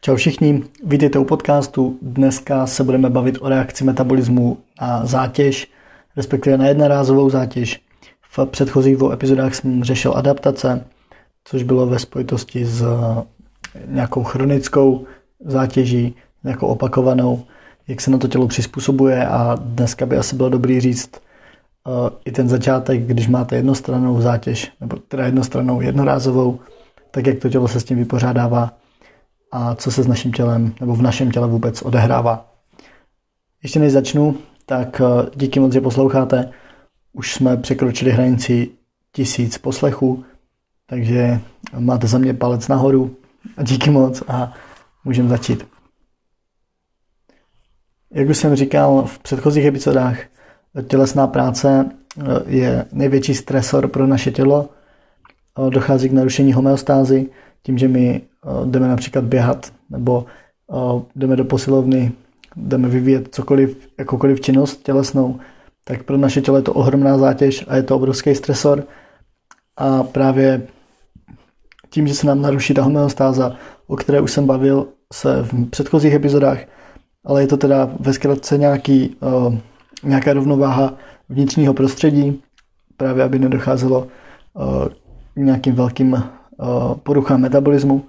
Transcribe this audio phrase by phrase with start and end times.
[0.00, 1.98] Čau všichni, vítejte u podcastu.
[2.02, 5.68] Dneska se budeme bavit o reakci metabolismu na zátěž,
[6.16, 7.80] respektive na jednorázovou zátěž.
[8.30, 10.84] V předchozích dvou epizodách jsem řešil adaptace,
[11.44, 12.84] což bylo ve spojitosti s
[13.86, 15.04] nějakou chronickou
[15.44, 17.44] zátěží, nějakou opakovanou,
[17.88, 21.10] jak se na to tělo přizpůsobuje a dneska by asi bylo dobrý říct
[21.86, 26.58] uh, i ten začátek, když máte jednostrannou zátěž, nebo teda jednostrannou jednorázovou,
[27.10, 28.72] tak jak to tělo se s tím vypořádává
[29.52, 32.52] a co se s naším tělem nebo v našem těle vůbec odehrává.
[33.62, 34.36] Ještě než začnu,
[34.66, 36.52] tak uh, díky moc, že posloucháte.
[37.12, 38.70] Už jsme překročili hranici
[39.12, 40.24] tisíc poslechů,
[40.86, 41.40] takže
[41.78, 43.16] máte za mě palec nahoru.
[43.62, 44.52] Díky moc a
[45.04, 45.66] můžeme začít.
[48.10, 50.18] Jak už jsem říkal v předchozích epizodách,
[50.88, 54.68] tělesná práce eh, je největší stresor pro naše tělo.
[55.58, 57.30] Eh, dochází k narušení homeostázy
[57.62, 58.27] tím, že my eh,
[58.64, 60.26] jdeme například běhat nebo
[61.16, 62.12] jdeme do posilovny,
[62.56, 65.38] jdeme vyvíjet cokoliv, jakoukoliv činnost tělesnou,
[65.84, 68.84] tak pro naše tělo je to ohromná zátěž a je to obrovský stresor.
[69.76, 70.66] A právě
[71.90, 76.14] tím, že se nám naruší ta homeostáza, o které už jsem bavil se v předchozích
[76.14, 76.58] epizodách,
[77.24, 79.54] ale je to teda ve zkratce nějaký, uh,
[80.02, 80.94] nějaká rovnováha
[81.28, 82.42] vnitřního prostředí,
[82.96, 84.06] právě aby nedocházelo
[85.34, 86.24] k nějakým velkým
[87.02, 88.04] poruchám metabolismu.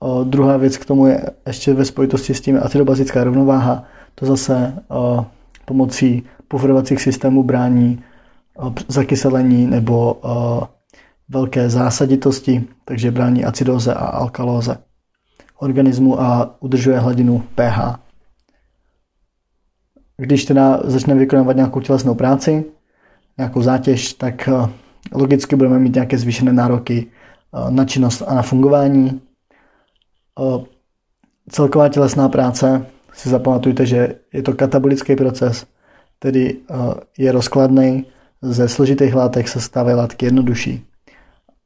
[0.00, 3.84] Uh, druhá věc k tomu je ještě ve spojitosti s tím acidobazická rovnováha.
[4.14, 5.24] To zase uh,
[5.64, 8.04] pomocí pufrovacích systémů brání
[8.58, 10.64] uh, zakyselení nebo uh,
[11.28, 14.76] velké zásaditosti, takže brání acidóze a alkalóze
[15.58, 17.98] organismu a udržuje hladinu pH.
[20.16, 22.64] Když teda začneme vykonávat nějakou tělesnou práci,
[23.38, 24.48] nějakou zátěž, tak
[25.12, 27.06] logicky budeme mít nějaké zvýšené nároky
[27.70, 29.20] na činnost a na fungování.
[31.50, 35.66] Celková tělesná práce, si zapamatujte, že je to katabolický proces,
[36.18, 36.56] tedy
[37.18, 38.06] je rozkladný,
[38.42, 40.86] ze složitých látek se stávají látky jednodušší.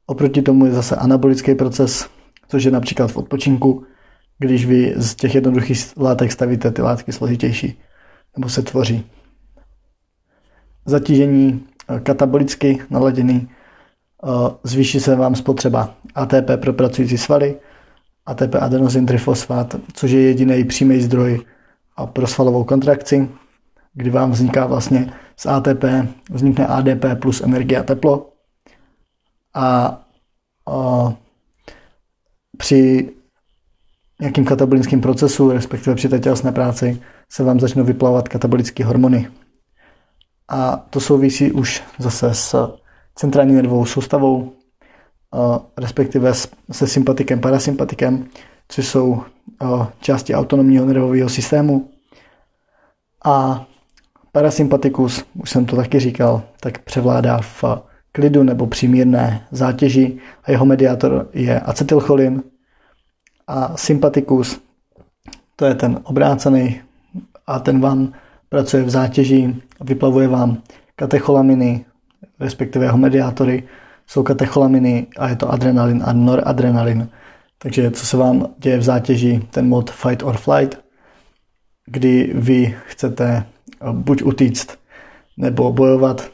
[0.05, 2.09] Oproti tomu je zase anabolický proces,
[2.47, 3.83] což je například v odpočinku,
[4.39, 7.79] když vy z těch jednoduchých látek stavíte ty látky složitější
[8.37, 9.05] nebo se tvoří.
[10.85, 11.63] Zatížení
[12.03, 13.49] katabolicky naladěný,
[14.63, 17.55] zvýší se vám spotřeba ATP pro pracující svaly,
[18.25, 21.45] ATP adenosin trifosfát, což je jediný přímý zdroj
[22.05, 23.29] pro svalovou kontrakci,
[23.93, 25.83] kdy vám vzniká vlastně z ATP
[26.29, 28.29] vznikne ADP plus energie a teplo.
[29.53, 30.01] A,
[30.67, 31.13] a
[32.57, 33.09] při
[34.19, 39.27] nějakým katabolickým procesu, respektive při té tělesné práci, se vám začnou vyplávat katabolické hormony.
[40.47, 42.73] A to souvisí už zase s
[43.15, 44.53] centrální nervovou soustavou,
[45.77, 46.33] respektive
[46.71, 48.25] se sympatikem, parasympatikem,
[48.67, 49.23] což jsou
[49.99, 51.89] části autonomního nervového systému.
[53.25, 53.65] A
[54.31, 57.63] parasympatikus, už jsem to taky říkal, tak převládá v
[58.11, 62.43] klidu nebo přímírné zátěži a jeho mediátor je acetylcholin
[63.47, 64.61] a sympatikus,
[65.55, 66.81] to je ten obrácený
[67.47, 68.13] a ten vám
[68.49, 70.57] pracuje v zátěži, vyplavuje vám
[70.95, 71.85] katecholaminy,
[72.39, 73.63] respektive jeho mediátory
[74.07, 77.09] jsou katecholaminy a je to adrenalin a noradrenalin.
[77.57, 80.79] Takže co se vám děje v zátěži, ten mod fight or flight,
[81.85, 84.79] kdy vy chcete eh, buď utíct
[85.37, 86.31] nebo bojovat,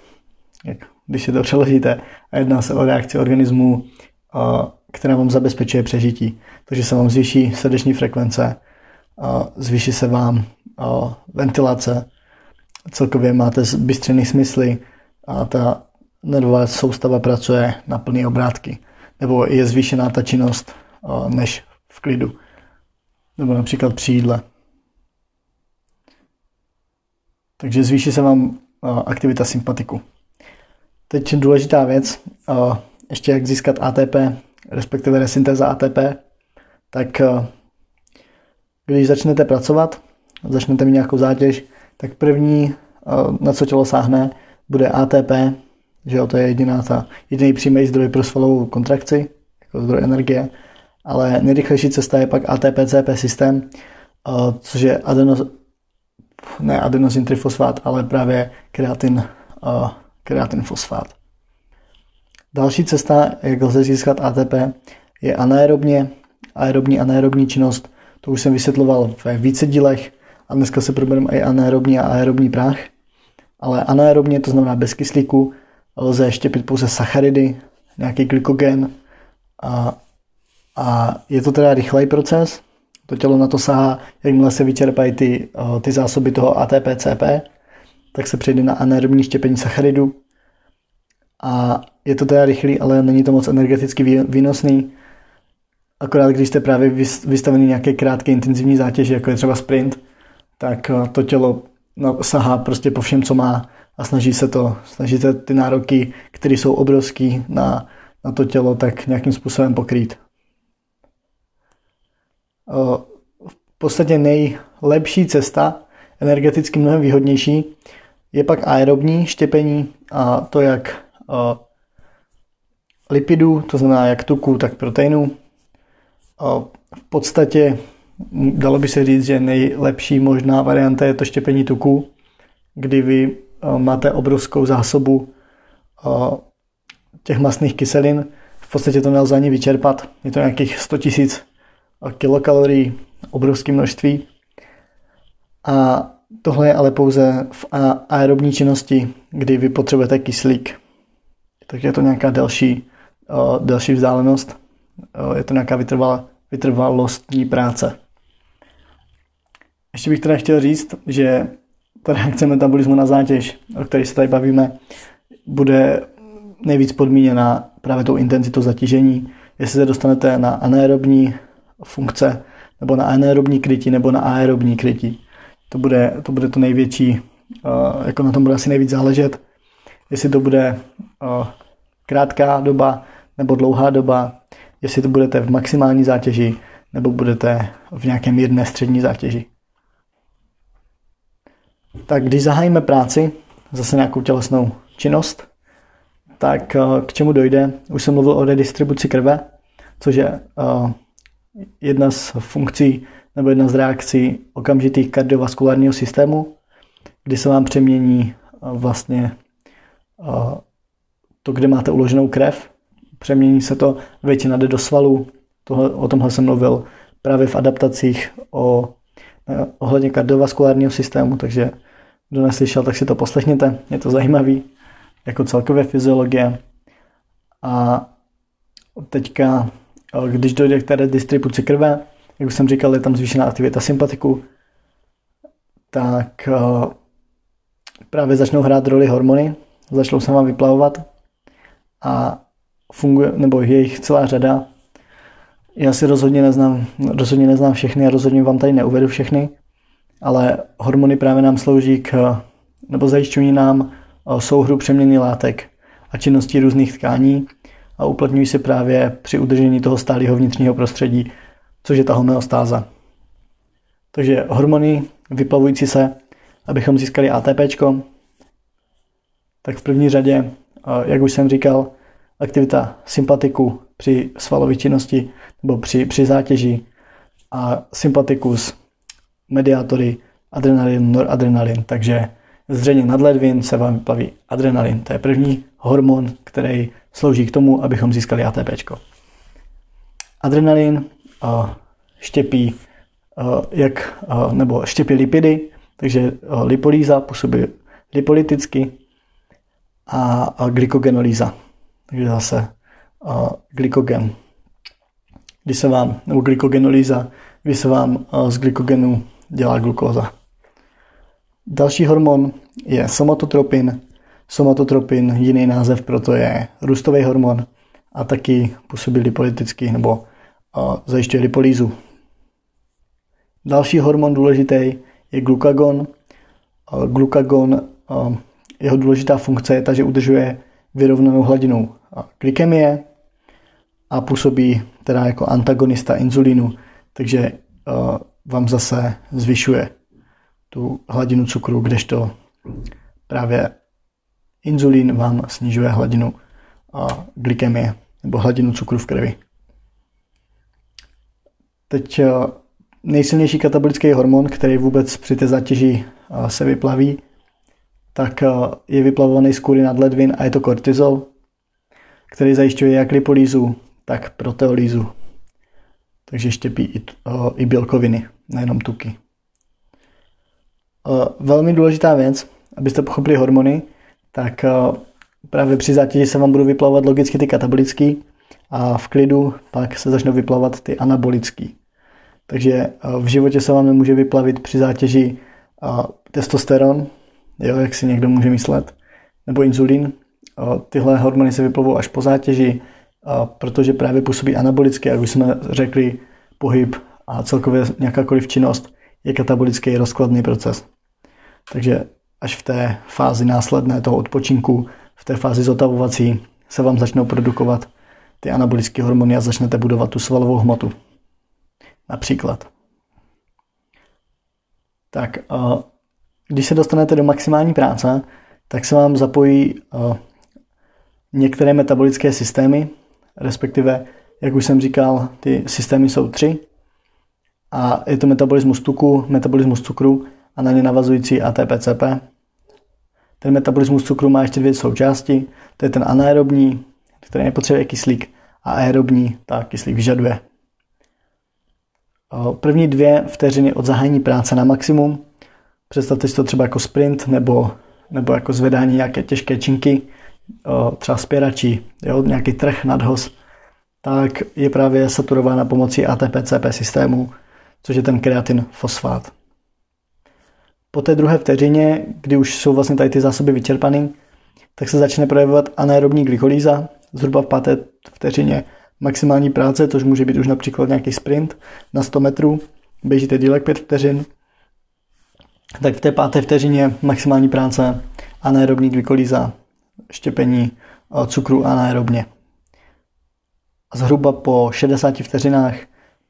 [0.66, 0.78] jak
[1.08, 2.02] když si to přeložíte,
[2.32, 6.40] a jedná se o reakci organismu, eh, která vám zabezpečuje přežití.
[6.66, 8.56] Takže se vám zvýší srdeční frekvence,
[9.56, 10.46] zvýší se vám
[11.34, 12.10] ventilace,
[12.92, 14.78] celkově máte bystřený smysly
[15.28, 15.84] a ta
[16.24, 18.80] nervová soustava pracuje na plné obrátky.
[19.20, 20.72] Nebo je zvýšená ta činnost
[21.28, 22.36] než v klidu.
[23.38, 24.42] Nebo například při jídle.
[27.58, 28.60] Takže zvýší se vám
[29.06, 30.02] aktivita sympatiku.
[31.08, 32.22] Teď důležitá věc,
[33.10, 34.16] ještě jak získat ATP,
[34.70, 35.98] respektive resyntéza ATP,
[36.90, 37.22] tak
[38.86, 40.02] když začnete pracovat,
[40.50, 41.64] začnete mít nějakou zátěž,
[41.98, 42.74] tak první,
[43.40, 44.30] na co tělo sáhne,
[44.70, 45.32] bude ATP,
[46.06, 49.30] že jo, to je jediná ta, jediný přímý zdroj pro svalovou kontrakci,
[49.62, 50.50] jako zdroj energie,
[51.06, 53.70] ale nejrychlejší cesta je pak ATP-CP systém,
[54.60, 55.42] což je adenos,
[56.60, 59.24] ne adenosin trifosfát, ale právě kreatin,
[60.24, 61.08] kreatin fosfát.
[62.54, 64.54] Další cesta, jak lze získat ATP,
[65.22, 66.10] je anaerobně,
[66.56, 67.92] aerobní anaerobní činnost.
[68.22, 70.12] To už jsem vysvětloval ve více dílech
[70.50, 72.78] a dneska se probereme i anaerobní a aerobní prach.
[73.60, 75.54] Ale anaerobně, to znamená bez kyslíku,
[75.98, 77.62] lze štěpit pouze sacharidy,
[77.98, 78.92] nějaký glykogen
[79.64, 79.98] a,
[80.76, 82.62] a je to teda rychlej proces,
[83.06, 85.50] To tělo na to sahá, jakmile se vyčerpají ty,
[85.82, 87.24] ty zásoby toho ATP, CP,
[88.12, 90.16] tak se přejde na anaerobní štěpení sacharidu.
[91.44, 94.92] A je to teda rychlý, ale není to moc energeticky výnosný.
[96.00, 96.90] Akorát když jste právě
[97.26, 100.00] vystavený nějaké krátké intenzivní zátěži, jako je třeba sprint,
[100.58, 101.64] tak to tělo
[101.96, 106.14] no, sahá prostě po všem, co má a snaží se to, snaží se ty nároky,
[106.32, 107.88] které jsou obrovský na,
[108.24, 110.20] na to tělo, tak nějakým způsobem pokrýt.
[113.48, 115.82] V podstatě nejlepší cesta,
[116.20, 117.66] energeticky mnohem výhodnější,
[118.32, 121.06] je pak aerobní štěpení a to jak
[123.10, 125.32] lipidů, to znamená jak tuku, tak proteinů.
[126.96, 127.78] V podstatě
[128.32, 132.08] dalo by se říct, že nejlepší možná varianta je to štěpení tuku,
[132.76, 133.38] kdy vy
[133.78, 135.34] máte obrovskou zásobu
[137.24, 138.26] těch masných kyselin.
[138.60, 140.10] V podstatě to nelze ani vyčerpat.
[140.24, 143.00] Je to nějakých 100 000 kilokalorií,
[143.32, 144.28] obrovské množství.
[145.68, 146.08] A
[146.42, 147.66] tohle je ale pouze v
[148.10, 150.80] aerobní činnosti, kdy vy potřebujete kyslík.
[151.68, 152.90] Takže je to nějaká delší,
[153.60, 154.60] delší vzdálenost.
[155.36, 155.80] Je to nějaká
[156.52, 158.00] vytrvalostní práce.
[159.94, 161.48] Ještě bych teda chtěl říct, že
[162.04, 164.72] ta reakce metabolismu na zátěž, o které se tady bavíme,
[165.46, 166.02] bude
[166.66, 169.30] nejvíc podmíněna právě tou intenzitou zatížení.
[169.60, 171.34] Jestli se dostanete na anaerobní
[171.84, 172.44] funkce,
[172.82, 175.20] nebo na anaerobní krytí, nebo na aerobní krytí.
[175.70, 177.22] To bude to, bude to největší,
[177.66, 179.42] uh, jako na tom bude asi nejvíc záležet.
[180.10, 180.80] Jestli to bude
[181.40, 181.48] uh,
[182.06, 183.04] krátká doba
[183.38, 184.36] nebo dlouhá doba,
[184.82, 186.56] jestli to budete v maximální zátěži,
[186.94, 189.46] nebo budete v nějakém jedné střední zátěži.
[192.06, 193.32] Tak když zahájíme práci,
[193.72, 195.48] zase nějakou tělesnou činnost,
[196.38, 197.72] tak eh, k čemu dojde?
[197.90, 199.40] Už jsem mluvil o redistribuci krve,
[200.00, 200.94] což je eh,
[201.82, 206.56] jedna z funkcí nebo jedna z reakcí okamžitých kardiovaskulárního systému,
[207.24, 209.32] kdy se vám přemění eh, vlastně
[211.44, 212.70] to, kde máte uloženou krev,
[213.20, 215.28] přemění se to, většina jde do svalů,
[215.64, 216.84] tohle, o tomhle jsem mluvil
[217.22, 218.94] právě v adaptacích o
[219.80, 221.72] ohledně kardiovaskulárního systému, takže
[222.30, 224.64] kdo neslyšel, tak si to poslechněte, je to zajímavý,
[225.26, 226.60] jako celkově fyziologie.
[227.62, 228.06] A
[229.10, 229.70] teďka,
[230.14, 232.00] eh, když dojde k té distribuci krve,
[232.40, 234.44] jak už jsem říkal, je tam zvýšená aktivita sympatiku,
[235.90, 236.94] tak eh,
[238.10, 239.56] právě začnou hrát roli hormony,
[239.92, 241.02] začnou se vám vyplavovat
[242.02, 242.42] a
[242.94, 244.71] funguje, nebo je jich celá řada
[245.76, 249.50] já si rozhodně neznám, rozhodně neznám všechny a rozhodně vám tady neuvedu všechny,
[250.22, 252.42] ale hormony právě nám slouží k,
[252.90, 255.70] nebo zajišťují nám eh, souhru přeměny látek
[256.12, 257.46] a činnosti různých tkání
[257.98, 261.32] a uplatňují se právě při udržení toho stálého vnitřního prostředí,
[261.84, 262.88] což je ta homeostáza.
[264.12, 266.14] Takže hormony vyplavující se,
[266.66, 267.60] abychom získali ATP,
[269.62, 271.92] tak v první řadě, eh, jak už jsem říkal,
[272.42, 275.30] aktivita sympatiku při svalové činnosti
[275.64, 276.86] nebo při, při zátěži
[277.52, 278.74] a sympatikus,
[279.50, 280.18] mediátory,
[280.52, 281.84] adrenalin, noradrenalin.
[281.84, 282.30] Takže
[282.68, 285.00] zřejmě nad ledvin se vám vyplaví adrenalin.
[285.00, 288.70] To je první hormon, který slouží k tomu, abychom získali ATP.
[290.42, 291.06] Adrenalin
[292.20, 292.76] štěpí
[293.72, 296.32] jak, nebo štěpí lipidy, takže
[296.64, 297.64] lipolíza působí
[298.16, 298.92] lipolyticky
[300.08, 301.54] a, a glykogenolíza.
[302.12, 302.68] Takže zase
[303.26, 304.36] uh, glykogen
[305.64, 307.28] kdy se vám, nebo glykogenolýza,
[307.64, 310.34] kdy se vám z glykogenu dělá glukóza.
[311.68, 312.52] Další hormon
[312.86, 314.02] je somatotropin.
[314.48, 317.66] Somatotropin, jiný název proto je růstový hormon
[318.14, 320.24] a taky působí lipolyticky nebo
[321.06, 321.92] zajišťuje lipolízu.
[323.66, 324.94] Další hormon důležitý
[325.32, 326.08] je glukagon.
[327.08, 327.82] Glukagon,
[328.80, 330.58] jeho důležitá funkce je ta, že udržuje
[330.96, 331.96] vyrovnanou hladinu
[332.40, 333.04] glykemie
[334.10, 336.74] a působí teda jako antagonista inzulínu,
[337.14, 339.90] takže uh, vám zase zvyšuje
[340.70, 342.32] tu hladinu cukru, kdežto
[343.28, 343.70] právě
[344.64, 346.34] inzulín vám snižuje hladinu
[347.36, 349.36] glykemie nebo hladinu cukru v krvi.
[351.88, 352.46] Teď uh,
[353.04, 357.20] nejsilnější katabolický hormon, který vůbec při té zátěži uh, se vyplaví,
[358.14, 358.44] tak
[358.88, 361.31] je vyplavovaný z kůry nadledvin a je to kortizol,
[362.32, 365.08] který zajišťuje jak lipolízu, tak proteolízu.
[366.26, 367.02] Takže štěpí i,
[367.56, 369.16] i bílkoviny, nejenom tuky.
[371.40, 372.48] Velmi důležitá věc,
[372.78, 373.82] abyste pochopili hormony,
[374.32, 374.66] tak
[375.50, 378.24] právě při zátěži se vám budou vyplavovat logicky ty katabolický
[378.70, 381.76] a v klidu pak se začnou vyplavat ty anabolický.
[382.48, 385.38] Takže v životě se vám nemůže vyplavit při zátěži
[386.32, 387.08] testosteron,
[387.60, 388.96] jo, jak si někdo může myslet,
[389.48, 390.14] nebo inzulín.
[390.90, 392.82] Tyhle hormony se vyplovou až po zátěži,
[393.46, 396.20] protože právě působí anabolicky, jak už jsme řekli,
[396.58, 396.96] pohyb
[397.28, 398.94] a celkově nějakákoliv činnost
[399.24, 400.86] je katabolický rozkladný proces.
[401.74, 402.04] Takže
[402.42, 407.90] až v té fázi následné toho odpočinku, v té fázi zotavovací, se vám začnou produkovat
[408.40, 410.92] ty anabolické hormony a začnete budovat tu svalovou hmotu.
[412.10, 412.68] Například.
[415.10, 415.38] Tak,
[416.48, 418.22] když se dostanete do maximální práce,
[418.68, 419.76] tak se vám zapojí
[421.34, 422.90] některé metabolické systémy,
[423.38, 424.06] respektive,
[424.42, 426.60] jak už jsem říkal, ty systémy jsou tři.
[427.72, 432.20] A je to metabolismus tuku, metabolismus cukru a na ně navazující ATP-CP.
[433.40, 435.46] Ten metabolismus cukru má ještě dvě součásti.
[435.78, 436.86] To je ten anaerobní,
[437.20, 438.30] který nepotřebuje kyslík,
[438.64, 440.40] a aerobní, tak kyslík vyžaduje.
[442.60, 445.26] První dvě vteřiny od zahájení práce na maximum.
[445.90, 447.72] Představte si to třeba jako sprint nebo,
[448.12, 450.02] nebo jako zvedání nějaké těžké činky,
[450.98, 453.32] třeba spěračí, jo, nějaký trh nadhoz,
[454.02, 457.30] tak je právě saturována pomocí ATP-CP systému,
[457.84, 459.32] což je ten kreatin fosfát.
[460.92, 464.10] Po té druhé vteřině, kdy už jsou vlastně tady ty zásoby vyčerpané,
[464.76, 467.78] tak se začne projevovat anaerobní glykolýza, zhruba v páté
[468.14, 468.64] vteřině
[469.00, 471.58] maximální práce, což může být už například nějaký sprint
[471.94, 472.60] na 100 metrů,
[473.04, 474.26] běžíte dílek 5 vteřin,
[475.82, 478.02] tak v té páté vteřině maximální práce
[478.42, 479.54] anaerobní glykolýza,
[480.12, 482.26] štěpení eh, cukru anaerobně.
[483.96, 485.76] Zhruba po 60 vteřinách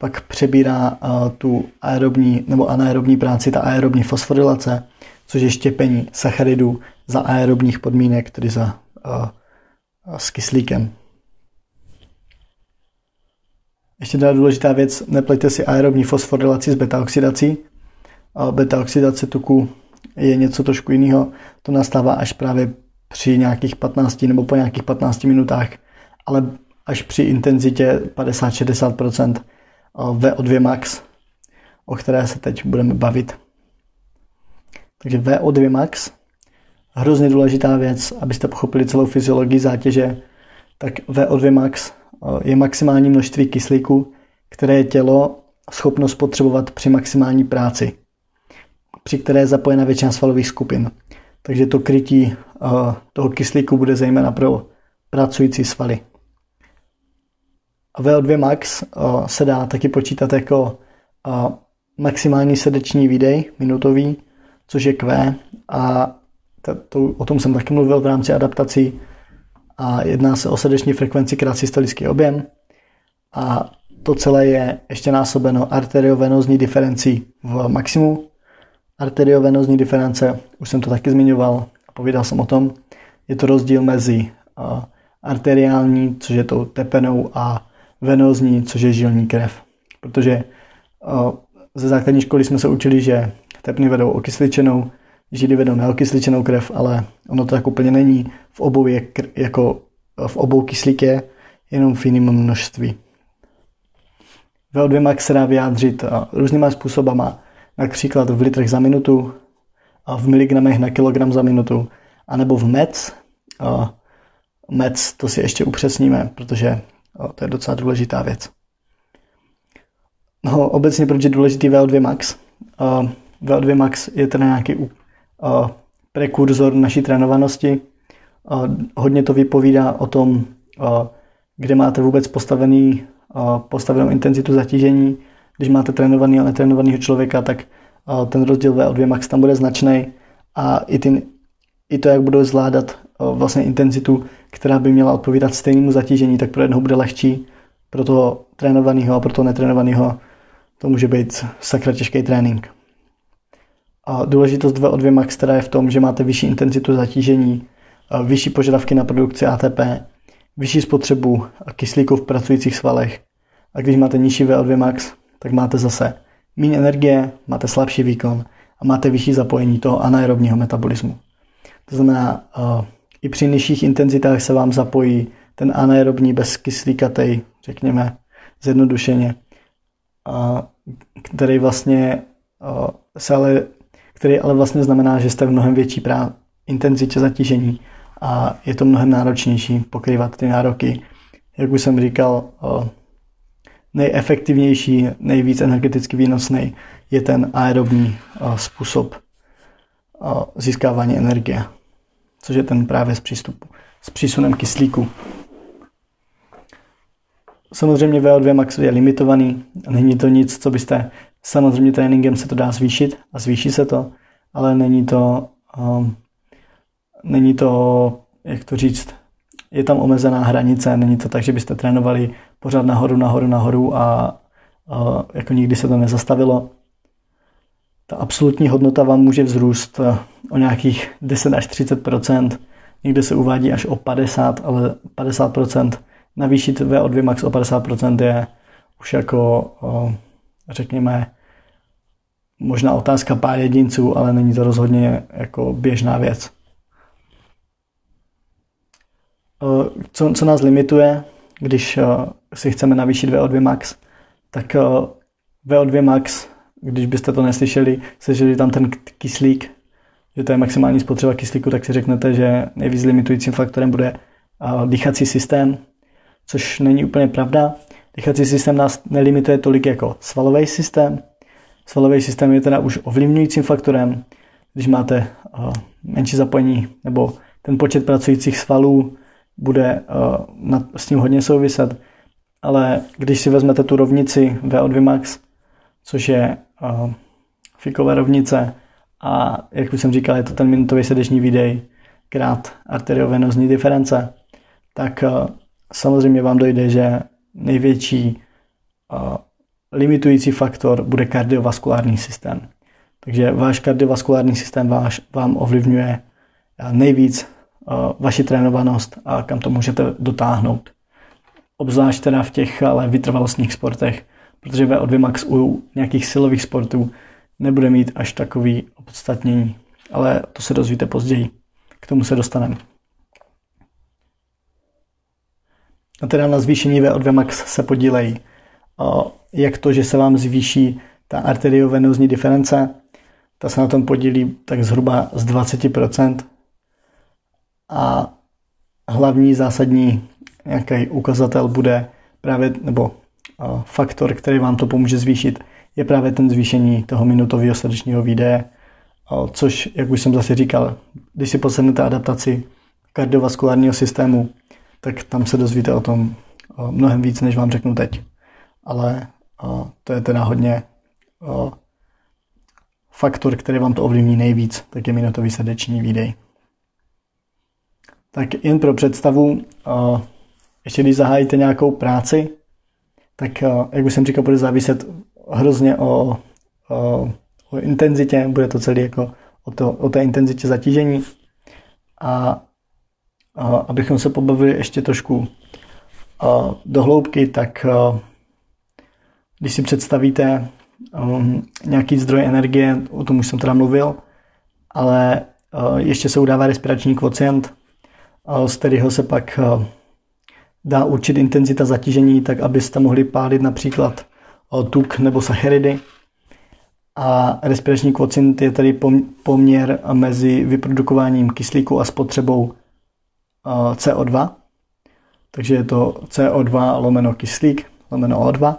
[0.02, 4.84] pak přebírá uh, tu aerobní nebo anaerobní práci ta aerobní fosforilace,
[5.26, 9.28] což je štěpení sacharidů za aerobních podmínek, tedy za, uh,
[10.16, 10.92] s kyslíkem.
[14.00, 17.56] Ještě jedna důležitá věc, neplejte si aerobní fosforilaci s beta-oxidací.
[18.50, 19.68] Beta-oxidace tuku
[20.16, 21.32] je něco trošku jiného.
[21.62, 22.74] To nastává až právě
[23.12, 25.68] při nějakých 15 nebo po nějakých 15 minutách,
[26.26, 26.46] ale
[26.86, 29.34] až při intenzitě 50-60%
[29.94, 31.02] VO2 max,
[31.86, 33.38] o které se teď budeme bavit.
[34.98, 36.10] Takže VO2 max,
[36.94, 40.22] hrozně důležitá věc, abyste pochopili celou fyziologii zátěže,
[40.78, 41.92] tak VO2 max
[42.44, 44.12] je maximální množství kyslíku,
[44.48, 45.38] které je tělo
[45.70, 47.92] schopno spotřebovat při maximální práci,
[49.04, 50.90] při které je zapojena většina svalových skupin.
[51.42, 52.36] Takže to krytí
[53.12, 54.66] toho kyslíku bude zejména pro
[55.10, 56.00] pracující svaly.
[57.98, 58.84] VO2 max
[59.26, 60.78] se dá taky počítat jako
[61.98, 64.16] maximální srdeční výdej minutový,
[64.66, 65.34] což je Q
[65.68, 66.14] a
[66.62, 69.00] to, to, o tom jsem taky mluvil v rámci adaptací
[69.78, 72.46] a jedná se o srdeční frekvenci krát systolický objem
[73.34, 73.70] a
[74.02, 78.28] to celé je ještě násobeno arteriovenozní diferencí v maximu.
[79.02, 82.74] Arteriovenozní diference, už jsem to taky zmiňoval a povídal jsem o tom,
[83.28, 84.30] je to rozdíl mezi
[85.22, 87.66] arteriální, což je tou tepenou, a
[88.00, 89.62] venozní, což je žilní krev.
[90.00, 90.44] Protože
[91.74, 93.32] ze základní školy jsme se učili, že
[93.62, 94.90] tepny vedou okysličenou,
[95.32, 98.32] žily vedou neokysličenou krev, ale ono to tak úplně není.
[98.52, 99.06] V obou je
[99.36, 99.80] jako
[100.26, 101.22] v obou kyslík je
[101.70, 102.94] jenom v jiném množství.
[104.74, 107.42] VO2 max se dá vyjádřit různýma způsobama,
[107.82, 109.34] například v litrech za minutu,
[110.06, 111.88] a v miligramech na kilogram za minutu,
[112.28, 113.12] anebo v MEC.
[114.70, 116.80] MEC to si ještě upřesníme, protože
[117.34, 118.50] to je docela důležitá věc.
[120.44, 122.36] No, obecně proč je důležitý VO2 max?
[123.42, 124.74] VO2 max je teda nějaký
[126.12, 127.80] prekurzor naší trénovanosti.
[128.96, 130.44] Hodně to vypovídá o tom,
[131.56, 133.06] kde máte vůbec postavený,
[133.68, 135.16] postavenou intenzitu zatížení.
[135.56, 137.64] Když máte trénovaný a netrénovaného člověka, tak
[138.28, 140.06] ten rozdíl VO2 max tam bude značný
[140.54, 141.22] a i, ty,
[141.90, 146.62] i to, jak budou zvládat vlastně intenzitu, která by měla odpovídat stejnému zatížení, tak pro
[146.62, 147.46] jednoho bude lehčí,
[147.90, 150.18] pro toho trénovaného a pro toho netrénovaného
[150.78, 152.68] to může být sakra těžký trénink.
[154.04, 157.66] A důležitost VO2 max teda je v tom, že máte vyšší intenzitu zatížení,
[158.24, 159.80] vyšší požadavky na produkci ATP,
[160.56, 163.20] vyšší spotřebu kyslíku v pracujících svalech.
[163.74, 166.14] A když máte nižší VO2 max, tak máte zase
[166.56, 168.44] méně energie, máte slabší výkon
[168.80, 171.18] a máte vyšší zapojení toho anaerobního metabolismu.
[171.84, 172.44] To znamená,
[173.22, 178.16] i při nižších intenzitách se vám zapojí ten anaerobní bezkyslíkatej, řekněme
[178.62, 179.34] zjednodušeně,
[181.22, 182.22] který vlastně
[183.18, 183.62] se ale,
[184.14, 186.32] který ale vlastně znamená, že jste v mnohem větší prá-
[186.66, 187.80] intenzitě zatížení
[188.20, 191.02] a je to mnohem náročnější pokrývat ty nároky.
[191.58, 192.44] Jak už jsem říkal,
[193.94, 196.74] nejefektivnější, nejvíc energeticky výnosný
[197.10, 198.16] je ten aerobní
[198.56, 199.14] způsob
[200.56, 201.64] získávání energie,
[202.42, 203.68] což je ten právě z přístupu,
[204.02, 205.08] s přísunem kyslíku.
[207.72, 211.10] Samozřejmě VO2 max je limitovaný, není to nic, co byste,
[211.42, 214.12] samozřejmě tréninkem se to dá zvýšit a zvýší se to,
[214.54, 216.16] ale není to, um,
[217.24, 219.14] není to, jak to říct,
[219.70, 224.40] je tam omezená hranice, není to tak, že byste trénovali pořád nahoru, nahoru, nahoru a,
[224.88, 226.70] a jako nikdy se to nezastavilo.
[228.06, 230.18] Ta absolutní hodnota vám může vzrůst eh,
[230.50, 232.58] o nějakých 10 až 30%
[233.04, 235.58] někde se uvádí až o 50, ale 50
[236.36, 238.46] navýšit VO2 max o 50% je
[239.00, 240.16] už jako, eh,
[240.68, 241.30] řekněme,
[242.58, 246.50] možná otázka pár jedinců, ale není to rozhodně jako běžná věc.
[249.62, 251.24] Eh, co, co nás limituje,
[251.58, 251.98] když
[252.54, 253.94] si chceme navýšit VO2 max,
[254.50, 254.80] tak eh,
[255.66, 256.48] VO2 max,
[256.80, 259.70] když byste to neslyšeli, slyšeli tam ten kyslík,
[260.36, 264.16] že to je maximální spotřeba kyslíku, tak si řeknete, že nejvíc limitujícím faktorem bude
[264.86, 265.78] dýchací systém,
[266.46, 267.74] což není úplně pravda.
[268.16, 271.22] Dýchací systém nás nelimituje tolik jako svalový systém.
[271.86, 274.24] Svalový systém je teda už ovlivňujícím faktorem,
[274.74, 275.26] když máte
[276.04, 277.32] menší zapojení nebo
[277.62, 279.16] ten počet pracujících svalů
[279.56, 280.02] bude
[280.96, 281.96] s tím hodně souviset.
[282.62, 285.38] Ale když si vezmete tu rovnici VO2 max,
[286.04, 287.12] což je uh,
[287.78, 288.74] fikové rovnice
[289.20, 291.82] a jak už jsem říkal, je to ten minutový srdeční výdej
[292.28, 294.34] krát arteriovenozní diference,
[294.94, 295.46] tak uh,
[295.92, 297.20] samozřejmě vám dojde, že
[297.54, 298.42] největší
[299.12, 299.36] uh,
[299.92, 302.68] limitující faktor bude kardiovaskulární systém.
[303.20, 306.20] Takže váš kardiovaskulární systém váš, vám ovlivňuje
[306.92, 307.48] nejvíc
[308.18, 310.90] vaši trénovanost a kam to můžete dotáhnout.
[311.82, 314.26] Obzvlášť teda v těch ale vytrvalostních sportech,
[314.60, 317.10] protože VO2 max u nějakých silových sportů
[317.58, 319.76] nebude mít až takový opodstatnění,
[320.12, 321.50] ale to se dozvíte později.
[322.00, 322.76] K tomu se dostaneme.
[326.22, 328.36] A teda na zvýšení VO2 max se podílejí
[329.52, 332.94] jak to, že se vám zvýší ta arteriovenozní diference,
[333.58, 336.36] ta se na tom podílí tak zhruba z 20%,
[337.88, 338.34] a
[339.08, 340.28] hlavní zásadní
[340.64, 342.08] nějaký ukazatel bude
[342.40, 343.10] právě, nebo
[343.84, 345.64] faktor, který vám to pomůže zvýšit,
[345.96, 348.64] je právě ten zvýšení toho minutového srdečního výdeje,
[349.52, 350.96] což, jak už jsem zase říkal,
[351.34, 352.64] když si poslednete adaptaci
[353.12, 354.50] kardiovaskulárního systému,
[355.00, 356.34] tak tam se dozvíte o tom
[356.90, 358.22] mnohem víc, než vám řeknu teď.
[358.84, 359.26] Ale
[360.04, 360.82] to je teda hodně
[363.10, 366.34] faktor, který vám to ovlivní nejvíc, tak je minutový srdeční výdej.
[368.30, 369.62] Tak jen pro představu,
[370.84, 372.48] ještě když zahájíte nějakou práci,
[373.36, 375.06] tak jak už jsem říkal, bude záviset
[375.52, 376.36] hrozně o,
[376.88, 377.30] o,
[377.70, 379.32] o intenzitě, bude to celý jako
[379.64, 381.24] o, to, o té intenzitě zatížení.
[382.20, 382.62] A,
[383.54, 385.48] a abychom se pobavili ještě trošku
[386.40, 388.20] a, do hloubky, tak a,
[389.58, 390.68] když si představíte
[391.22, 394.14] um, nějaký zdroj energie, o tom už jsem teda mluvil,
[394.90, 395.44] ale
[395.90, 397.74] uh, ještě se udává respirační kvocient,
[398.66, 399.86] z kterého se pak eh,
[400.84, 405.98] dá určit intenzita zatížení, tak abyste mohli pálit například eh, tuk nebo sacharidy.
[407.16, 409.00] A respirační kvocient je tedy
[409.42, 414.50] poměr mezi vyprodukováním kyslíku a spotřebou eh, CO2.
[415.50, 418.76] Takže je to CO2 lomeno kyslík, lomeno O2.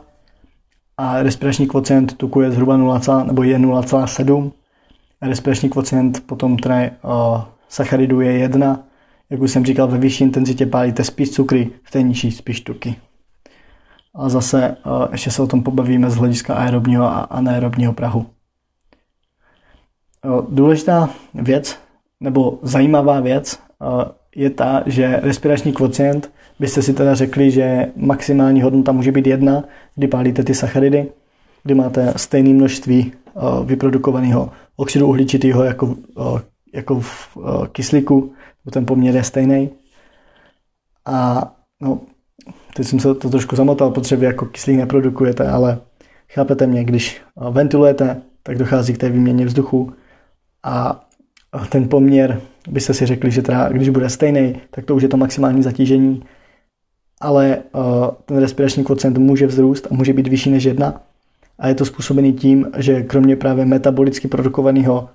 [0.98, 4.52] A respirační kvocient tuku je zhruba 0, nebo je 0,7.
[5.22, 6.92] Respirační kvocient potom tedy
[7.70, 8.84] sacharidu je 1
[9.30, 12.96] jak už jsem říkal, ve vyšší intenzitě pálíte spíš cukry, v té nižší spíš tuky.
[14.16, 18.26] A zase eh, ještě se o tom pobavíme z hlediska aerobního a anaerobního prahu.
[20.26, 21.80] Eh, důležitá věc,
[22.20, 23.86] nebo zajímavá věc, eh,
[24.36, 29.64] je ta, že respirační kvocient, byste si teda řekli, že maximální hodnota může být jedna,
[29.96, 31.08] kdy pálíte ty sacharidy,
[31.64, 33.12] kdy máte stejné množství
[33.66, 35.96] vyprodukovaného oxidu uhličitého jako,
[36.74, 37.38] jako v
[37.72, 38.34] kyslíku,
[38.72, 39.70] ten poměr je stejný.
[41.06, 41.48] A
[41.82, 42.02] no,
[42.76, 45.80] teď jsem se to trošku zamotal, protože vy jako kyslík neprodukujete, ale
[46.30, 47.22] chápete mě, když
[47.52, 49.94] ventilujete, tak dochází k té výměně vzduchu
[50.64, 51.06] a
[51.70, 55.18] ten poměr, byste si řekli, že teda, když bude stejný, tak to už je to
[55.18, 56.24] maximální zatížení,
[57.22, 57.58] ale
[58.26, 61.02] ten respirační kvocent může vzrůst a může být vyšší než jedna.
[61.60, 65.10] A je to způsobený tím, že kromě právě metabolicky produkovaného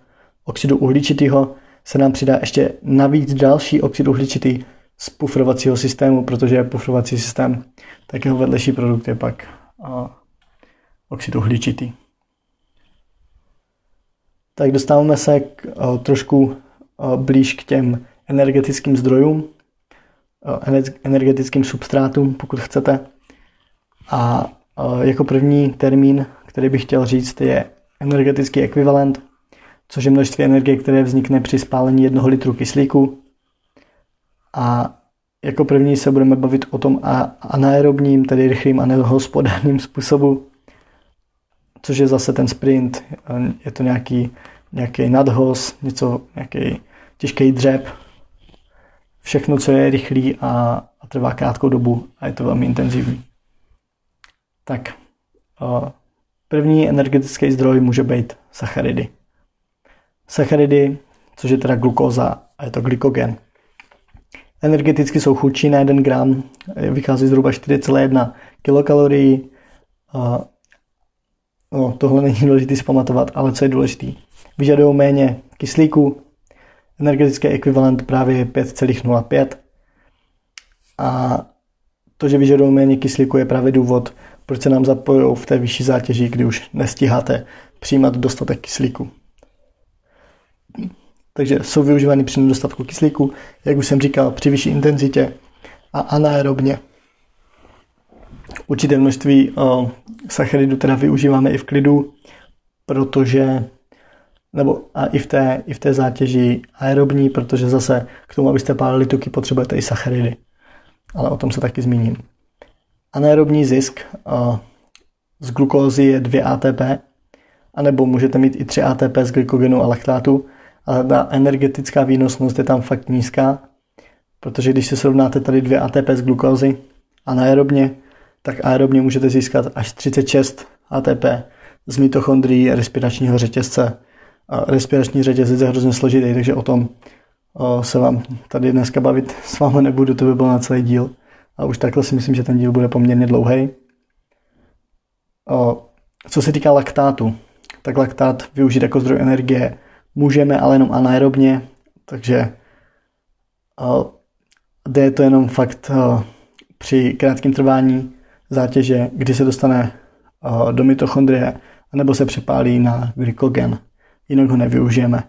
[0.45, 4.65] oxidu uhličitého se nám přidá ještě navíc další oxid uhličitý
[4.99, 7.65] z pufrovacího systému, protože pufrovací systém,
[8.07, 9.47] tak jeho vedlejší produkt je pak
[11.09, 11.93] oxid uhličitý.
[14.55, 15.67] Tak dostáváme se k,
[16.03, 16.57] trošku
[17.17, 19.49] blíž k těm energetickým zdrojům,
[21.05, 23.01] energetickým substrátům, pokud chcete.
[24.11, 24.51] A
[25.01, 29.28] jako první termín, který bych chtěl říct, je energetický ekvivalent,
[29.89, 33.19] což je množství energie, které vznikne při spálení jednoho litru kyslíku.
[34.57, 34.95] A
[35.45, 37.01] jako první se budeme bavit o tom
[37.41, 40.47] anaerobním, tedy rychlým a nehospodárným způsobu,
[41.83, 43.05] což je zase ten sprint,
[43.65, 44.31] je to nějaký,
[44.73, 46.81] nějaký nadhoz, něco, nějaký
[47.19, 47.89] těžký dřep,
[49.21, 53.25] všechno, co je rychlý a, a trvá krátkou dobu a je to velmi intenzivní.
[54.65, 54.95] Tak
[56.49, 59.09] první energetický zdroj může být sacharidy.
[60.29, 60.99] Sacharidy,
[61.37, 63.37] což je teda glukóza a je to glykogen.
[64.63, 66.43] Energeticky jsou chudší na 1 gram,
[66.91, 69.51] vychází zhruba 4,1 kilokalorií.
[71.73, 74.07] No, tohle není důležité zpamatovat, ale co je důležité?
[74.59, 76.23] Vyžadují méně kyslíku,
[77.01, 79.47] energetický ekvivalent právě je 5,05
[80.99, 81.41] a
[82.17, 84.15] to, že vyžadují méně kyslíku je právě důvod,
[84.47, 87.47] proč se nám zapojují v té vyšší zátěži, kdy už nestíháte
[87.81, 89.11] přijímat dostatek kyslíku.
[91.33, 93.33] Takže jsou využívány při nedostatku kyslíku,
[93.65, 95.33] jak už jsem říkal, při vyšší intenzitě
[95.93, 96.79] a anaerobně.
[98.67, 99.91] Určité množství o,
[100.29, 102.13] sacharidů teda využíváme i v klidu,
[102.87, 103.65] protože
[104.53, 108.75] nebo a i v té, i v té zátěži aerobní, protože zase k tomu, abyste
[108.75, 110.37] pálili tuky, potřebujete i sacharidy.
[111.15, 112.17] Ale o tom se taky zmíním.
[113.13, 114.61] Anaerobní zisk o,
[115.41, 116.81] z glukózy je 2 ATP,
[117.75, 120.47] anebo můžete mít i 3 ATP z glykogenu a laktátu,
[120.87, 123.59] ale ta energetická výnosnost je tam fakt nízká,
[124.41, 126.79] protože když se srovnáte tady 2 ATP z glukózy
[127.27, 127.91] anaerobně,
[128.43, 131.25] tak aerobně můžete získat až 36 ATP
[131.87, 133.99] z mitochondrií respiračního řetězce.
[134.49, 136.89] A respirační řetězec je hrozně složitý, takže o tom
[137.81, 141.11] se vám tady dneska bavit s vámi nebudu, to by byl na celý díl.
[141.57, 143.69] A už takhle si myslím, že ten díl bude poměrně dlouhý.
[146.29, 147.35] Co se týká laktátu,
[147.83, 149.79] tak laktát využít jako zdroj energie
[150.19, 151.63] můžeme, ale jenom anaerobně,
[152.05, 152.53] takže
[154.89, 155.91] jde to jenom fakt
[156.79, 158.13] při krátkém trvání
[158.51, 159.93] zátěže, kdy se dostane
[160.73, 161.55] do mitochondrie,
[161.93, 163.79] nebo se přepálí na glykogen.
[164.29, 165.23] Jinak ho nevyužijeme.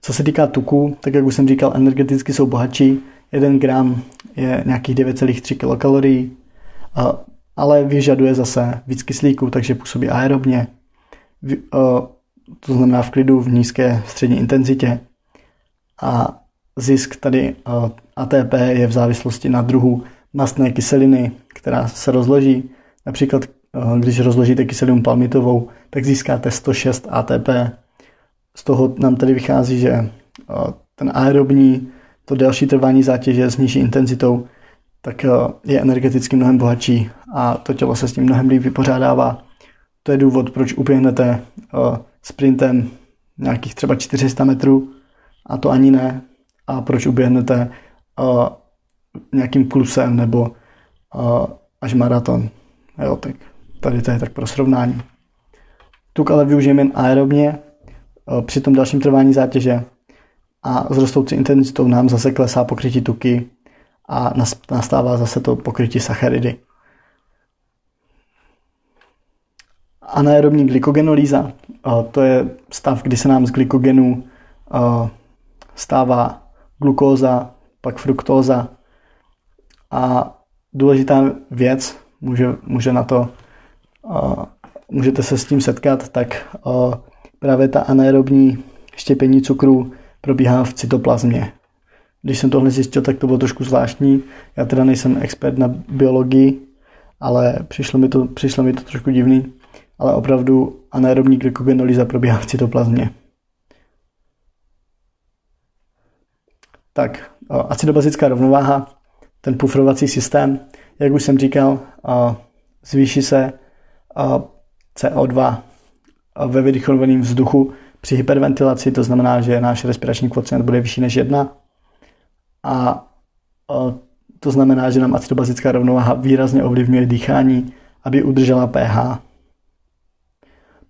[0.00, 3.00] Co se týká tuku, tak jak už jsem říkal, energeticky jsou bohatší.
[3.32, 4.02] 1 gram
[4.36, 6.36] je nějakých 9,3 kilokalorií,
[7.56, 10.66] ale vyžaduje zase víc kyslíku, takže působí aerobně.
[12.60, 15.00] To znamená v klidu v nízké střední intenzitě.
[16.02, 16.40] A
[16.76, 17.56] zisk tady
[18.16, 22.70] ATP je v závislosti na druhu mastné kyseliny, která se rozloží.
[23.06, 23.44] Například,
[23.98, 27.48] když rozložíte kyselinu palmitovou, tak získáte 106 ATP.
[28.56, 30.10] Z toho nám tady vychází, že
[30.94, 31.88] ten aerobní,
[32.24, 34.46] to delší trvání zátěže s nižší intenzitou,
[35.02, 35.26] tak
[35.64, 39.42] je energeticky mnohem bohatší a to tělo se s tím mnohem líp vypořádává.
[40.02, 41.40] To je důvod, proč uběhnete
[42.22, 42.90] sprintem
[43.38, 44.92] nějakých třeba 400 metrů
[45.46, 46.22] a to ani ne.
[46.66, 47.70] A proč uběhnete
[49.34, 50.52] nějakým klusem nebo
[51.80, 52.48] až maraton.
[53.04, 53.34] Jo, tak
[53.80, 55.02] tady to je tak pro srovnání.
[56.12, 57.58] Tuk ale využijeme jen aerobně
[58.46, 59.84] při tom dalším trvání zátěže
[60.62, 63.50] a s rostoucí intenzitou nám zase klesá pokrytí tuky
[64.08, 64.32] a
[64.70, 66.58] nastává zase to pokrytí sacharidy.
[70.12, 71.52] Anaerobní glykogenolýza,
[72.10, 74.24] to je stav, kdy se nám z glykogenu
[75.74, 76.42] stává
[76.78, 78.68] glukóza, pak fruktóza
[79.90, 80.34] a
[80.72, 83.28] důležitá věc, může, může na to,
[84.90, 86.56] můžete se s tím setkat, tak
[87.38, 88.58] právě ta anaerobní
[88.96, 91.52] štěpení cukru probíhá v cytoplazmě.
[92.22, 94.22] Když jsem tohle zjistil, tak to bylo trošku zvláštní.
[94.56, 96.66] Já teda nejsem expert na biologii,
[97.20, 99.52] ale přišlo mi to, přišlo mi to trošku divný.
[100.00, 103.10] Ale opravdu anaerobní glykogenolýza probíhá v cytoplazmě.
[106.92, 108.94] Tak, acidobazická rovnováha,
[109.40, 110.60] ten pufrovací systém,
[110.98, 111.78] jak už jsem říkal,
[112.84, 113.52] zvýší se
[114.96, 115.62] CO2
[116.46, 121.56] ve vydychovaném vzduchu při hyperventilaci, to znamená, že náš respirační kvocient bude vyšší než jedna.
[122.62, 123.06] A
[124.40, 129.20] to znamená, že nám acidobazická rovnováha výrazně ovlivňuje dýchání, aby udržela pH.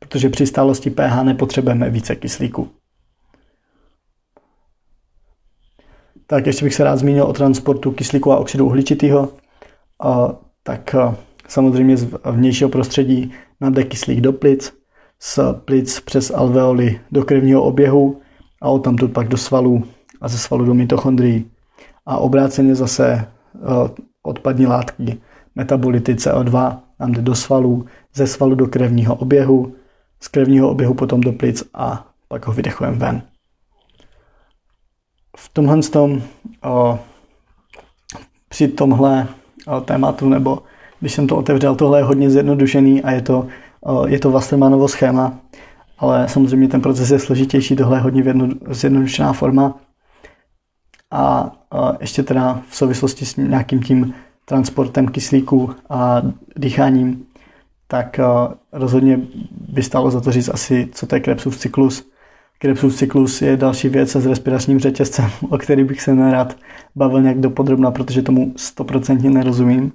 [0.00, 2.68] Protože při stálosti pH nepotřebujeme více kyslíku.
[6.26, 9.32] Tak ještě bych se rád zmínil o transportu kyslíku a oxidu uhličitého.
[10.62, 10.94] Tak
[11.48, 14.74] samozřejmě z vnějšího prostředí na kyslík do plic,
[15.20, 18.20] z plic přes alveoly do krevního oběhu
[18.62, 19.84] a odtamtud pak do svalů
[20.20, 21.50] a ze svalu do mitochondrií.
[22.06, 23.28] A obráceně zase
[24.22, 25.20] odpadní látky,
[25.54, 29.74] metabolity CO2 nám jde do svalů, ze svalu do krevního oběhu,
[30.22, 33.22] z krevního oběhu potom do plic a pak ho vydechujeme ven.
[35.36, 36.22] V tomhle tom,
[36.64, 36.98] o,
[38.48, 39.28] při tomhle
[39.66, 40.62] o, tématu, nebo
[41.00, 43.46] když jsem to otevřel, tohle je hodně zjednodušený a je to,
[43.80, 45.38] o, je to Wassermanovo schéma,
[45.98, 48.24] ale samozřejmě ten proces je složitější, tohle je hodně
[48.70, 49.74] zjednodušená forma.
[51.10, 51.52] A
[52.00, 56.22] ještě teda v souvislosti s nějakým tím transportem kyslíku a
[56.56, 57.26] dýcháním,
[57.90, 58.24] tak eh,
[58.72, 59.20] rozhodně
[59.68, 62.10] by stalo za to říct asi, co to je Krebsův cyklus.
[62.58, 66.56] Krebsův cyklus je další věc s respiračním řetězcem, o který bych se nerad
[66.96, 69.92] bavil nějak dopodrobna, protože tomu stoprocentně nerozumím.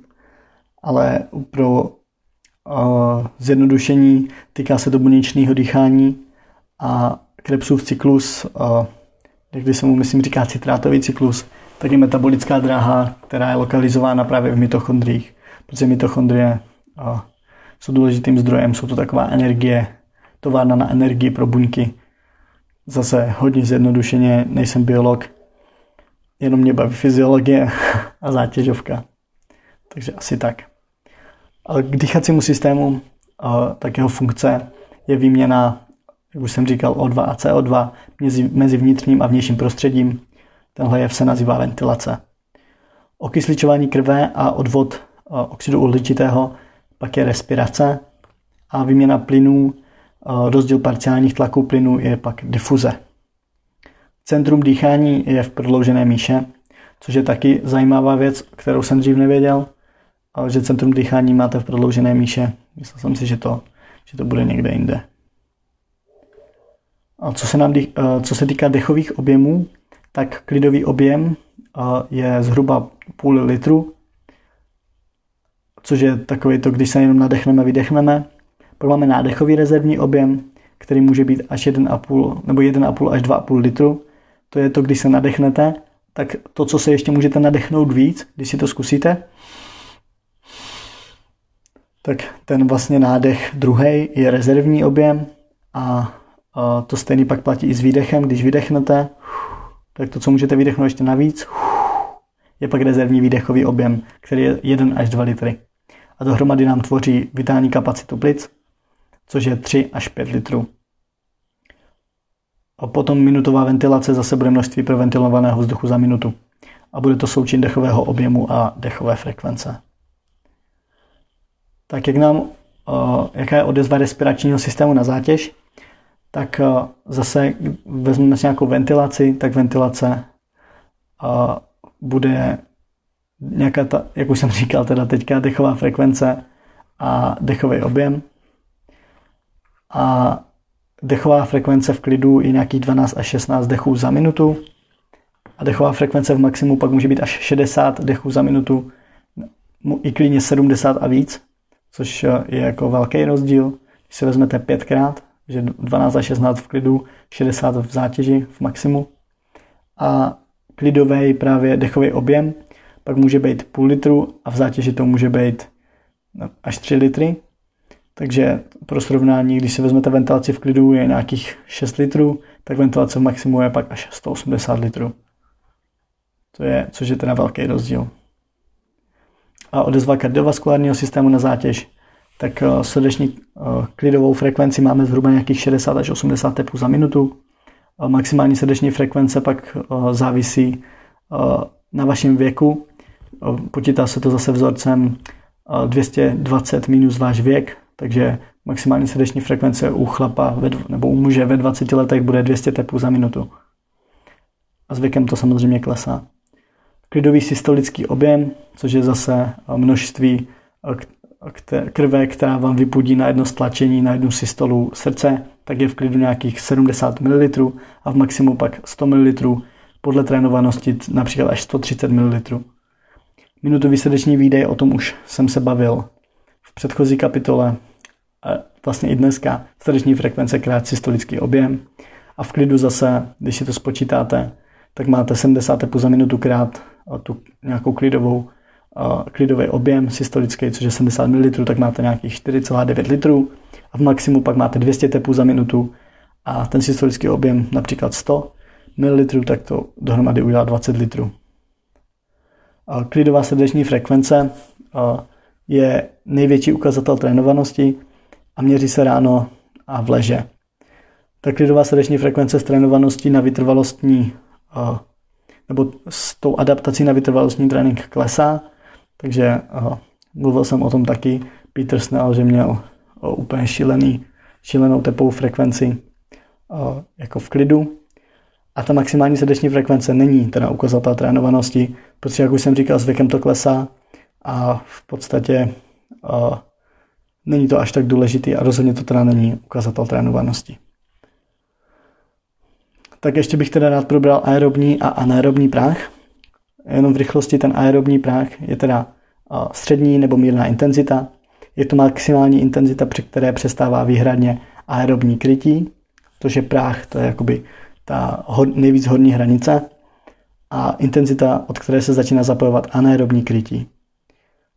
[0.84, 1.20] Ale
[1.52, 6.18] pro uh, zjednodušení týká se to buněčného dýchání
[6.80, 8.86] a Krebsův cyklus, uh,
[9.52, 11.46] když se mu myslím říká citrátový cyklus,
[11.78, 16.60] tak je metabolická dráha, která je lokalizována právě v mitochondriích, protože mitochondrie
[17.86, 19.88] jsou důležitým zdrojem, jsou to taková energie,
[20.40, 21.94] továrna na energii pro buňky.
[22.88, 25.26] Zase hodně zjednodušeně, nejsem biolog,
[26.40, 27.68] jenom mě baví fyziologie
[28.22, 29.04] a zátěžovka.
[29.94, 30.62] Takže asi tak.
[31.66, 33.02] Ale k dýchacímu systému,
[33.80, 34.68] tak jeho funkce
[35.08, 35.86] je výměna,
[36.36, 37.92] jak už jsem říkal, O2 a CO2
[38.52, 40.22] mezi vnitřním a vnějším prostředím.
[40.74, 42.18] Tenhle jev se nazývá ventilace.
[43.18, 46.54] Okysličování krve a odvod oxidu uhličitého
[46.98, 48.00] pak je respirace
[48.70, 52.94] a výměna plynů, eh, rozdíl parciálních tlaků plynů je pak difuze.
[54.26, 56.46] Centrum dýchání je v prodloužené míše,
[57.00, 59.68] což je taky zajímavá věc, kterou jsem dřív nevěděl,
[60.48, 62.54] že centrum dýchání máte v prodloužené míše.
[62.76, 63.62] Myslel jsem si, že to,
[64.06, 65.02] že to bude někde jinde.
[67.20, 69.68] A co se, nám, eh, co se týká dechových objemů,
[70.12, 71.82] tak klidový objem eh,
[72.12, 73.94] je zhruba půl litru
[75.86, 78.26] což je takový to, když se jenom nadechneme, vydechneme.
[78.78, 80.44] Pak máme nádechový rezervní objem,
[80.78, 84.02] který může být až 1,5 nebo 1,5 až 2,5 litru.
[84.50, 85.74] To je to, když se nadechnete,
[86.14, 89.24] tak to, co se ještě můžete nadechnout víc, když si to zkusíte,
[92.02, 95.26] tak ten vlastně nádech druhý je rezervní objem
[95.74, 96.14] a
[96.88, 98.24] to stejný pak platí i s výdechem.
[98.24, 99.10] Když vydechnete,
[99.94, 101.48] tak to, co můžete vydechnout ještě navíc,
[102.60, 105.58] je pak rezervní výdechový objem, který je 1 až 2 litry
[106.20, 108.50] a dohromady nám tvoří vitální kapacitu plic,
[109.28, 110.68] což je 3 až 5 litrů.
[112.80, 116.34] A potom minutová ventilace zase bude množství proventilovaného vzduchu za minutu.
[116.94, 119.82] A bude to součin dechového objemu a dechové frekvence.
[121.88, 122.50] Tak jak nám,
[123.34, 125.52] jaká je odezva respiračního systému na zátěž,
[126.32, 126.62] tak
[127.06, 127.54] zase
[127.86, 130.26] vezmeme si nějakou ventilaci, tak ventilace
[132.02, 132.58] bude
[133.40, 136.44] nějaká ta, jak už jsem říkal, teda teďka dechová frekvence
[137.00, 138.22] a dechový objem.
[139.94, 140.40] A
[141.04, 144.58] dechová frekvence v klidu je nějakých 12 až 16 dechů za minutu.
[145.58, 148.92] A dechová frekvence v maximu pak může být až 60 dechů za minutu,
[150.04, 151.42] i klidně 70 a víc,
[151.92, 153.70] což je jako velký rozdíl.
[154.08, 159.08] Když si vezmete pětkrát, že 12 a 16 v klidu, 60 v zátěži v maximu.
[159.98, 160.38] A
[160.76, 162.54] klidový právě dechový objem
[163.06, 165.70] pak může být půl litru a v zátěži to může být
[166.64, 167.36] až 3 litry.
[168.14, 173.20] Takže pro srovnání, když si vezmete ventilaci v klidu je nějakých 6 litrů, tak ventilace
[173.20, 175.14] v maximu je pak až 180 litrů.
[176.58, 178.08] To je, což je teda velký rozdíl.
[179.72, 181.88] A odezva kardiovaskulárního systému na zátěž,
[182.38, 183.62] tak eh, srdeční eh,
[183.96, 187.38] klidovou frekvenci máme zhruba nějakých 60 až 80 tepů za minutu.
[188.08, 190.84] Maximální srdeční frekvence pak eh, závisí
[191.94, 192.88] na vašem věku
[193.72, 195.18] Počítá se to zase vzorcem
[195.86, 201.58] 220 minus váš věk, takže maximální srdeční frekvence u chlapa ve, nebo u muže ve
[201.58, 203.50] 20 letech bude 200 tepů za minutu.
[204.90, 206.28] A s věkem to samozřejmě klesá.
[207.10, 210.48] Klidový systolický objem, což je zase množství
[211.94, 216.20] krve, která vám vypudí na jedno stlačení, na jednu systolu srdce, tak je v klidu
[216.20, 217.72] nějakých 70 ml
[218.04, 219.62] a v maximu pak 100 ml,
[220.02, 222.42] podle trénovanosti například až 130 ml.
[223.64, 226.06] Minutový srdeční výdej, o tom už jsem se bavil
[226.62, 227.76] v předchozí kapitole,
[228.86, 231.80] vlastně i dneska, srdeční frekvence krát systolický objem.
[232.38, 234.52] A v klidu zase, když si to spočítáte,
[234.94, 236.84] tak máte 70 tepů za minutu krát
[237.24, 238.50] tu nějakou klidovou
[239.32, 243.52] klidový objem systolický, což je 70 ml, tak máte nějakých 4,9 litrů.
[243.92, 245.94] A v maximu pak máte 200 tepů za minutu.
[246.46, 248.52] A ten systolický objem například 100
[248.98, 251.32] ml, tak to dohromady udělá 20 litrů.
[253.10, 254.52] Klidová srdeční frekvence
[255.68, 257.96] je největší ukazatel trénovanosti
[258.56, 259.50] a měří se ráno
[259.88, 260.44] a v leže.
[261.42, 264.34] Ta klidová srdeční frekvence s trénovaností na vytrvalostní
[265.70, 268.62] nebo s tou adaptací na vytrvalostní trénink klesá,
[269.18, 269.62] takže
[270.34, 271.40] mluvil jsem o tom taky.
[271.74, 272.82] Peter Snell, že měl
[273.22, 274.26] úplně šílený,
[274.64, 275.98] šílenou tepovou frekvenci
[277.18, 277.98] jako v klidu.
[278.76, 283.06] A ta maximální srdeční frekvence není teda ukazatel trénovanosti, protože jak už jsem říkal, s
[283.06, 283.88] věkem to klesá
[284.46, 285.74] a v podstatě
[286.24, 286.58] uh,
[287.46, 290.78] není to až tak důležitý a rozhodně to teda není ukazatel trénovanosti.
[293.20, 296.12] Tak ještě bych teda rád probral aerobní a anaerobní práh.
[296.90, 299.08] Jenom v rychlosti ten aerobní práh je teda
[299.52, 301.28] uh, střední nebo mírná intenzita.
[301.76, 305.92] Je to maximální intenzita, při které přestává výhradně aerobní krytí,
[306.40, 307.64] což je práh, to je jakoby
[308.06, 309.82] ta nejvíc horní hranice
[310.70, 313.88] a intenzita, od které se začíná zapojovat anaerobní krytí.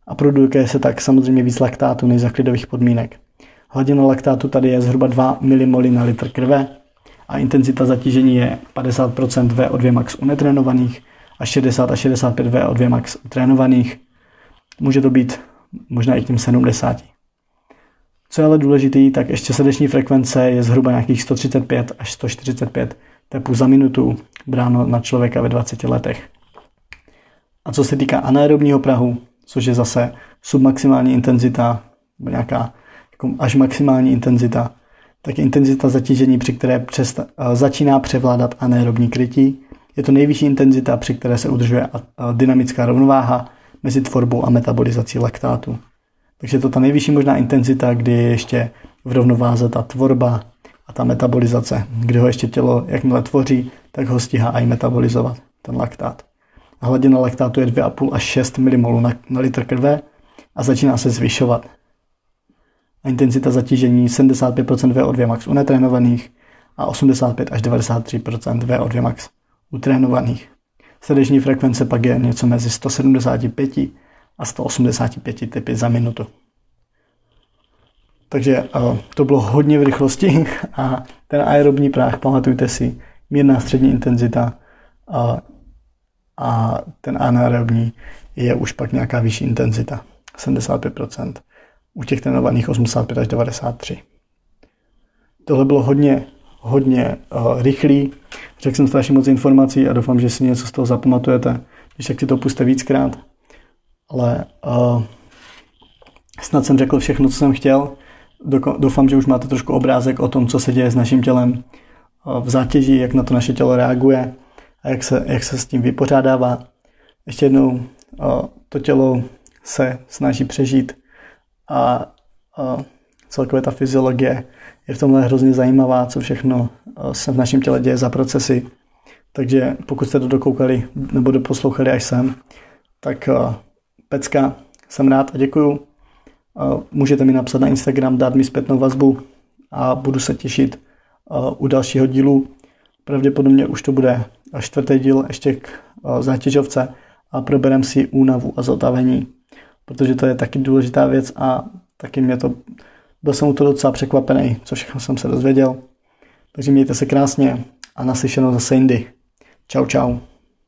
[0.07, 3.19] A produkuje se tak samozřejmě víc laktátu než za klidových podmínek.
[3.69, 6.67] Hladina laktátu tady je zhruba 2 mmol na litr krve
[7.27, 11.01] a intenzita zatížení je 50% VO2 max u netrénovaných
[11.39, 13.99] a 60 a 65 VO2 max u trénovaných.
[14.79, 15.39] Může to být
[15.89, 17.03] možná i k těm 70.
[18.29, 22.97] Co je ale důležitý, tak ještě srdeční frekvence je zhruba nějakých 135 až 145
[23.29, 26.29] tepů za minutu bráno na člověka ve 20 letech.
[27.65, 31.83] A co se týká anaerobního prahu, což je zase submaximální intenzita,
[32.19, 32.73] nějaká
[33.11, 34.71] jako až maximální intenzita,
[35.21, 39.59] tak intenzita zatížení, při které přesta- začíná převládat anaerobní krytí.
[39.97, 41.87] Je to nejvyšší intenzita, při které se udržuje
[42.33, 43.49] dynamická rovnováha
[43.83, 45.77] mezi tvorbou a metabolizací laktátu.
[46.37, 48.71] Takže je to ta nejvyšší možná intenzita, kdy je ještě
[49.05, 50.41] v rovnováze ta tvorba
[50.89, 55.77] a ta metabolizace, kdy ho ještě tělo, jakmile tvoří, tak ho stíhá i metabolizovat, ten
[55.77, 56.25] laktát.
[56.81, 60.01] Hladina laktátu je 2,5 až 6 mmol na, na litr krve
[60.55, 61.65] a začíná se zvyšovat.
[63.03, 66.31] A intenzita zatížení 75% VO2 max u netrénovaných
[66.77, 69.29] a 85 až 93% VO2 max
[69.71, 70.49] u trénovaných.
[71.01, 73.77] Srdeční frekvence pak je něco mezi 175
[74.37, 76.27] a 185 typy za minutu.
[78.29, 78.63] Takže
[79.15, 84.53] to bylo hodně v rychlosti a ten aerobní práh, pamatujte si, mírná střední intenzita
[85.09, 85.39] uh,
[86.37, 87.93] a ten anaerobní
[88.35, 90.01] je už pak nějaká vyšší intenzita,
[90.37, 91.33] 75%.
[91.93, 93.99] U těch trénovaných 85 až 93.
[95.45, 96.25] Tohle bylo hodně,
[96.59, 98.11] hodně uh, rychlý.
[98.59, 101.61] Řekl jsem strašně moc informací a doufám, že si něco z toho zapamatujete,
[101.95, 103.19] když tak si to puste víckrát.
[104.09, 105.03] Ale uh,
[106.41, 107.97] snad jsem řekl všechno, co jsem chtěl.
[108.77, 111.63] Doufám, že už máte trošku obrázek o tom, co se děje s naším tělem
[112.41, 114.33] v zátěži, jak na to naše tělo reaguje
[114.83, 116.63] a jak se, jak se s tím vypořádává.
[117.25, 117.81] Ještě jednou,
[118.69, 119.23] to tělo
[119.63, 120.97] se snaží přežít
[121.69, 122.11] a,
[122.57, 122.77] a
[123.29, 124.43] celkově ta fyziologie
[124.87, 126.69] je v tomhle hrozně zajímavá, co všechno
[127.11, 128.67] se v našem těle děje za procesy.
[129.33, 132.35] Takže pokud jste to dokoukali nebo doposlouchali až sem,
[132.99, 133.29] tak
[134.09, 134.55] pecka,
[134.89, 135.88] jsem rád a děkuju.
[136.91, 139.17] Můžete mi napsat na Instagram, dát mi zpětnou vazbu
[139.71, 140.79] a budu se těšit
[141.57, 142.47] u dalšího dílu.
[143.03, 144.25] Pravděpodobně už to bude
[144.59, 145.69] čtvrtý díl ještě k
[146.19, 146.87] zátěžovce
[147.31, 149.27] a proberem si únavu a zotavení,
[149.85, 152.53] protože to je taky důležitá věc a taky mě to,
[153.23, 155.75] byl jsem u toho docela překvapený, co všechno jsem se dozvěděl.
[156.51, 157.63] Takže mějte se krásně
[157.95, 159.07] a naslyšenou zase jindy.
[159.67, 160.17] Čau, čau.